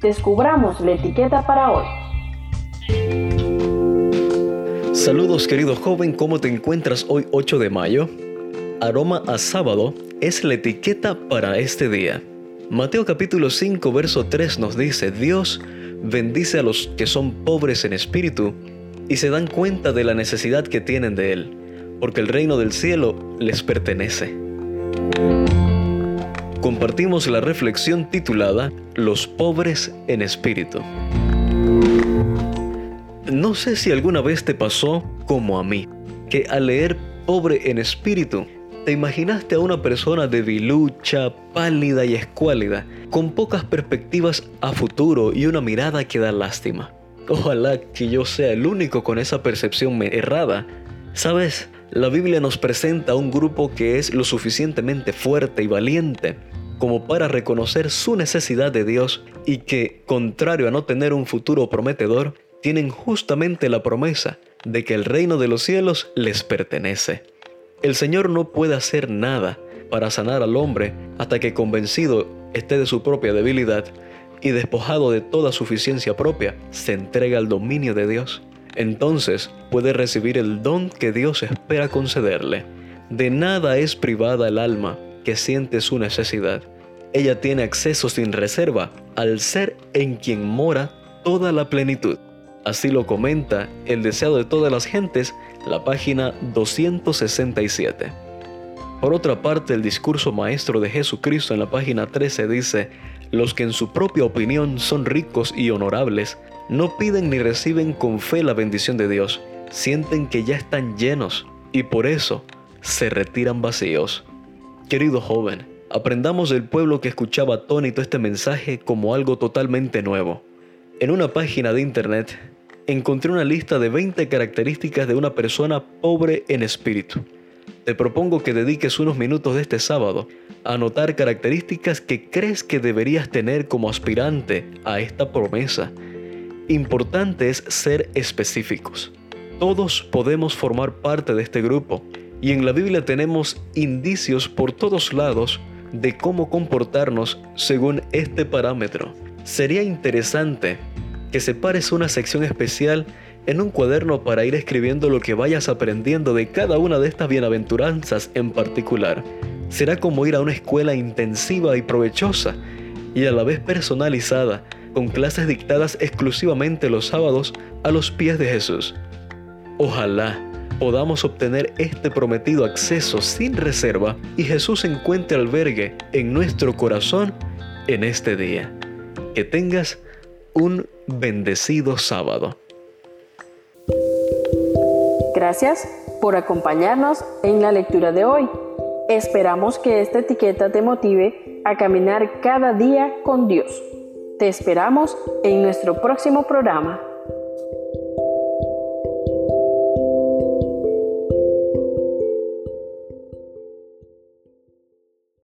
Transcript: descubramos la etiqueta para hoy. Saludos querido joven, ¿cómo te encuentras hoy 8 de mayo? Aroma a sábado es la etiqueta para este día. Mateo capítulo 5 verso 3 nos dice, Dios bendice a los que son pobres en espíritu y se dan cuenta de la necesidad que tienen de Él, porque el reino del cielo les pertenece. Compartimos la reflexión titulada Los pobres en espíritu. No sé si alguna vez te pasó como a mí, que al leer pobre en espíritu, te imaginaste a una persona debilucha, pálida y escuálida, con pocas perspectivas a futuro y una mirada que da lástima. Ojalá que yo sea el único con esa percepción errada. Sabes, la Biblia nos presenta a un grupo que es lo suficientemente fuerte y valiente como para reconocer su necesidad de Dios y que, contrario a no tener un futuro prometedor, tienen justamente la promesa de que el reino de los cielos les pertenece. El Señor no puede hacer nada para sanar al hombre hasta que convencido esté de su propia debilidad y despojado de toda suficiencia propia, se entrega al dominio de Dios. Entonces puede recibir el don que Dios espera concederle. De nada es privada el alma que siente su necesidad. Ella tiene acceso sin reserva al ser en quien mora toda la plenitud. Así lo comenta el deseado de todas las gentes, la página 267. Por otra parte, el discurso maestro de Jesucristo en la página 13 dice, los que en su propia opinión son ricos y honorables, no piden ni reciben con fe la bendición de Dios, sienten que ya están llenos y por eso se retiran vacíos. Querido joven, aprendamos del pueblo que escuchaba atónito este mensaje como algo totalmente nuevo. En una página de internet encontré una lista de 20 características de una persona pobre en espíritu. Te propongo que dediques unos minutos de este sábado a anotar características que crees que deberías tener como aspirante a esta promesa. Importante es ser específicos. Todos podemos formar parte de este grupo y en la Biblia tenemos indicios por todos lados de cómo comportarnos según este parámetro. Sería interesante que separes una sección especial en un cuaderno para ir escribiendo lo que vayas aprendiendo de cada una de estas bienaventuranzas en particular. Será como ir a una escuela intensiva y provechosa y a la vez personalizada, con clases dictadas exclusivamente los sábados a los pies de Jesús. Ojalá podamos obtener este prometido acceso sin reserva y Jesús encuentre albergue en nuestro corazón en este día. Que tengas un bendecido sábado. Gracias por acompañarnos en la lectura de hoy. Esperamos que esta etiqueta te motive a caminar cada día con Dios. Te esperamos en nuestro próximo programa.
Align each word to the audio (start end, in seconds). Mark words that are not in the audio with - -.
descubramos 0.00 0.80
la 0.80 0.92
etiqueta 0.92 1.46
para 1.46 1.70
hoy. 1.70 1.84
Saludos 4.92 5.48
querido 5.48 5.74
joven, 5.76 6.12
¿cómo 6.12 6.40
te 6.40 6.48
encuentras 6.48 7.04
hoy 7.08 7.26
8 7.32 7.58
de 7.58 7.70
mayo? 7.70 8.08
Aroma 8.80 9.22
a 9.26 9.38
sábado 9.38 9.94
es 10.20 10.44
la 10.44 10.54
etiqueta 10.54 11.18
para 11.28 11.58
este 11.58 11.88
día. 11.88 12.22
Mateo 12.70 13.04
capítulo 13.04 13.50
5 13.50 13.92
verso 13.92 14.26
3 14.26 14.58
nos 14.58 14.76
dice, 14.76 15.10
Dios 15.10 15.60
bendice 16.02 16.58
a 16.58 16.62
los 16.62 16.88
que 16.96 17.06
son 17.06 17.32
pobres 17.44 17.84
en 17.84 17.92
espíritu 17.92 18.54
y 19.08 19.16
se 19.16 19.30
dan 19.30 19.46
cuenta 19.46 19.92
de 19.92 20.04
la 20.04 20.14
necesidad 20.14 20.64
que 20.64 20.80
tienen 20.80 21.14
de 21.14 21.32
Él, 21.32 21.56
porque 22.00 22.20
el 22.20 22.28
reino 22.28 22.56
del 22.56 22.72
cielo 22.72 23.36
les 23.38 23.62
pertenece. 23.62 24.34
Compartimos 26.64 27.26
la 27.26 27.42
reflexión 27.42 28.08
titulada 28.08 28.72
Los 28.94 29.26
pobres 29.26 29.94
en 30.06 30.22
espíritu. 30.22 30.80
No 33.30 33.54
sé 33.54 33.76
si 33.76 33.92
alguna 33.92 34.22
vez 34.22 34.46
te 34.46 34.54
pasó 34.54 35.04
como 35.26 35.58
a 35.58 35.62
mí, 35.62 35.86
que 36.30 36.46
al 36.48 36.68
leer 36.68 36.96
pobre 37.26 37.70
en 37.70 37.76
espíritu, 37.76 38.46
te 38.86 38.92
imaginaste 38.92 39.56
a 39.56 39.58
una 39.58 39.82
persona 39.82 40.26
debilucha, 40.26 41.34
pálida 41.52 42.06
y 42.06 42.14
escuálida, 42.14 42.86
con 43.10 43.32
pocas 43.32 43.62
perspectivas 43.64 44.42
a 44.62 44.72
futuro 44.72 45.34
y 45.34 45.44
una 45.44 45.60
mirada 45.60 46.08
que 46.08 46.18
da 46.18 46.32
lástima. 46.32 46.94
Ojalá 47.28 47.78
que 47.78 48.08
yo 48.08 48.24
sea 48.24 48.52
el 48.52 48.66
único 48.66 49.04
con 49.04 49.18
esa 49.18 49.42
percepción 49.42 50.02
errada. 50.02 50.66
Sabes, 51.12 51.68
la 51.90 52.08
Biblia 52.08 52.40
nos 52.40 52.56
presenta 52.56 53.12
a 53.12 53.16
un 53.16 53.30
grupo 53.30 53.70
que 53.74 53.98
es 53.98 54.14
lo 54.14 54.24
suficientemente 54.24 55.12
fuerte 55.12 55.62
y 55.62 55.66
valiente 55.66 56.38
como 56.78 57.06
para 57.06 57.28
reconocer 57.28 57.90
su 57.90 58.16
necesidad 58.16 58.72
de 58.72 58.84
Dios 58.84 59.24
y 59.46 59.58
que, 59.58 60.02
contrario 60.06 60.68
a 60.68 60.70
no 60.70 60.84
tener 60.84 61.12
un 61.12 61.26
futuro 61.26 61.68
prometedor, 61.70 62.34
tienen 62.62 62.88
justamente 62.88 63.68
la 63.68 63.82
promesa 63.82 64.38
de 64.64 64.84
que 64.84 64.94
el 64.94 65.04
reino 65.04 65.36
de 65.36 65.48
los 65.48 65.62
cielos 65.62 66.10
les 66.14 66.42
pertenece. 66.42 67.24
El 67.82 67.94
Señor 67.94 68.30
no 68.30 68.52
puede 68.52 68.74
hacer 68.74 69.10
nada 69.10 69.58
para 69.90 70.10
sanar 70.10 70.42
al 70.42 70.56
hombre 70.56 70.94
hasta 71.18 71.38
que 71.38 71.54
convencido 71.54 72.26
esté 72.54 72.78
de 72.78 72.86
su 72.86 73.02
propia 73.02 73.32
debilidad 73.32 73.84
y 74.40 74.50
despojado 74.50 75.10
de 75.10 75.20
toda 75.20 75.52
suficiencia 75.52 76.16
propia, 76.16 76.54
se 76.70 76.92
entrega 76.92 77.38
al 77.38 77.48
dominio 77.48 77.94
de 77.94 78.06
Dios. 78.06 78.42
Entonces 78.76 79.50
puede 79.70 79.92
recibir 79.92 80.38
el 80.38 80.62
don 80.62 80.90
que 80.90 81.12
Dios 81.12 81.42
espera 81.42 81.88
concederle. 81.88 82.64
De 83.10 83.30
nada 83.30 83.76
es 83.78 83.96
privada 83.96 84.48
el 84.48 84.58
alma 84.58 84.98
que 85.24 85.36
siente 85.36 85.80
su 85.80 85.98
necesidad. 85.98 86.62
Ella 87.12 87.40
tiene 87.40 87.62
acceso 87.62 88.08
sin 88.08 88.32
reserva 88.32 88.90
al 89.16 89.40
ser 89.40 89.76
en 89.92 90.16
quien 90.16 90.44
mora 90.44 90.90
toda 91.24 91.52
la 91.52 91.68
plenitud. 91.70 92.18
Así 92.64 92.88
lo 92.88 93.06
comenta 93.06 93.68
el 93.86 94.02
deseado 94.02 94.36
de 94.36 94.44
todas 94.44 94.72
las 94.72 94.86
gentes, 94.86 95.34
la 95.66 95.84
página 95.84 96.32
267. 96.54 98.12
Por 99.00 99.12
otra 99.12 99.42
parte, 99.42 99.74
el 99.74 99.82
discurso 99.82 100.32
maestro 100.32 100.80
de 100.80 100.88
Jesucristo 100.88 101.52
en 101.52 101.60
la 101.60 101.70
página 101.70 102.06
13 102.06 102.48
dice, 102.48 102.90
los 103.30 103.52
que 103.52 103.64
en 103.64 103.72
su 103.72 103.92
propia 103.92 104.24
opinión 104.24 104.78
son 104.78 105.04
ricos 105.04 105.52
y 105.56 105.70
honorables, 105.70 106.38
no 106.68 106.96
piden 106.96 107.28
ni 107.28 107.38
reciben 107.38 107.92
con 107.92 108.18
fe 108.18 108.42
la 108.42 108.54
bendición 108.54 108.96
de 108.96 109.08
Dios, 109.08 109.42
sienten 109.70 110.26
que 110.26 110.44
ya 110.44 110.56
están 110.56 110.96
llenos 110.96 111.46
y 111.72 111.82
por 111.82 112.06
eso 112.06 112.44
se 112.80 113.10
retiran 113.10 113.60
vacíos. 113.60 114.24
Querido 114.88 115.22
joven, 115.22 115.66
aprendamos 115.88 116.50
del 116.50 116.64
pueblo 116.64 117.00
que 117.00 117.08
escuchaba 117.08 117.54
atónito 117.54 118.02
este 118.02 118.18
mensaje 118.18 118.78
como 118.78 119.14
algo 119.14 119.38
totalmente 119.38 120.02
nuevo. 120.02 120.42
En 121.00 121.10
una 121.10 121.32
página 121.32 121.72
de 121.72 121.80
internet 121.80 122.38
encontré 122.86 123.32
una 123.32 123.44
lista 123.44 123.78
de 123.78 123.88
20 123.88 124.28
características 124.28 125.08
de 125.08 125.14
una 125.14 125.34
persona 125.34 125.82
pobre 125.82 126.44
en 126.48 126.62
espíritu. 126.62 127.24
Te 127.84 127.94
propongo 127.94 128.42
que 128.42 128.52
dediques 128.52 129.00
unos 129.00 129.16
minutos 129.16 129.54
de 129.54 129.62
este 129.62 129.78
sábado 129.78 130.28
a 130.64 130.74
anotar 130.74 131.16
características 131.16 132.02
que 132.02 132.28
crees 132.28 132.62
que 132.62 132.78
deberías 132.78 133.30
tener 133.30 133.68
como 133.68 133.88
aspirante 133.88 134.66
a 134.84 135.00
esta 135.00 135.32
promesa. 135.32 135.92
Importante 136.68 137.48
es 137.48 137.64
ser 137.68 138.10
específicos. 138.14 139.12
Todos 139.58 140.02
podemos 140.02 140.54
formar 140.54 140.92
parte 140.96 141.34
de 141.34 141.42
este 141.42 141.62
grupo 141.62 142.02
y 142.40 142.52
en 142.52 142.64
la 142.64 142.72
Biblia 142.72 143.04
tenemos 143.04 143.62
indicios 143.74 144.48
por 144.48 144.72
todos 144.72 145.12
lados 145.12 145.60
de 145.92 146.16
cómo 146.16 146.50
comportarnos 146.50 147.40
según 147.54 148.02
este 148.12 148.44
parámetro. 148.44 149.14
Sería 149.44 149.82
interesante 149.82 150.78
que 151.30 151.40
separes 151.40 151.92
una 151.92 152.08
sección 152.08 152.44
especial 152.44 153.06
en 153.46 153.60
un 153.60 153.70
cuaderno 153.70 154.24
para 154.24 154.44
ir 154.44 154.54
escribiendo 154.54 155.10
lo 155.10 155.20
que 155.20 155.34
vayas 155.34 155.68
aprendiendo 155.68 156.34
de 156.34 156.48
cada 156.48 156.78
una 156.78 156.98
de 156.98 157.08
estas 157.08 157.28
bienaventuranzas 157.28 158.30
en 158.34 158.50
particular. 158.50 159.22
Será 159.68 159.96
como 159.96 160.26
ir 160.26 160.34
a 160.34 160.40
una 160.40 160.52
escuela 160.52 160.94
intensiva 160.94 161.76
y 161.76 161.82
provechosa 161.82 162.54
y 163.14 163.26
a 163.26 163.32
la 163.32 163.44
vez 163.44 163.60
personalizada, 163.60 164.64
con 164.92 165.08
clases 165.08 165.46
dictadas 165.46 165.98
exclusivamente 166.00 166.88
los 166.88 167.06
sábados 167.06 167.52
a 167.82 167.90
los 167.90 168.10
pies 168.10 168.38
de 168.38 168.46
Jesús. 168.46 168.94
Ojalá 169.78 170.38
podamos 170.78 171.24
obtener 171.24 171.72
este 171.78 172.10
prometido 172.10 172.64
acceso 172.64 173.20
sin 173.20 173.56
reserva 173.56 174.16
y 174.36 174.44
Jesús 174.44 174.84
encuentre 174.84 175.36
albergue 175.36 175.96
en 176.12 176.32
nuestro 176.32 176.76
corazón 176.76 177.34
en 177.86 178.04
este 178.04 178.36
día. 178.36 178.72
Que 179.34 179.44
tengas 179.44 179.98
un 180.54 180.86
bendecido 181.06 181.98
sábado. 181.98 182.56
Gracias 185.34 185.88
por 186.20 186.36
acompañarnos 186.36 187.24
en 187.42 187.60
la 187.60 187.72
lectura 187.72 188.12
de 188.12 188.24
hoy. 188.24 188.48
Esperamos 189.08 189.78
que 189.78 190.00
esta 190.00 190.20
etiqueta 190.20 190.70
te 190.70 190.80
motive 190.80 191.60
a 191.64 191.76
caminar 191.76 192.40
cada 192.40 192.72
día 192.72 193.12
con 193.24 193.48
Dios. 193.48 193.82
Te 194.38 194.48
esperamos 194.48 195.16
en 195.42 195.62
nuestro 195.62 196.00
próximo 196.00 196.44
programa. 196.44 197.00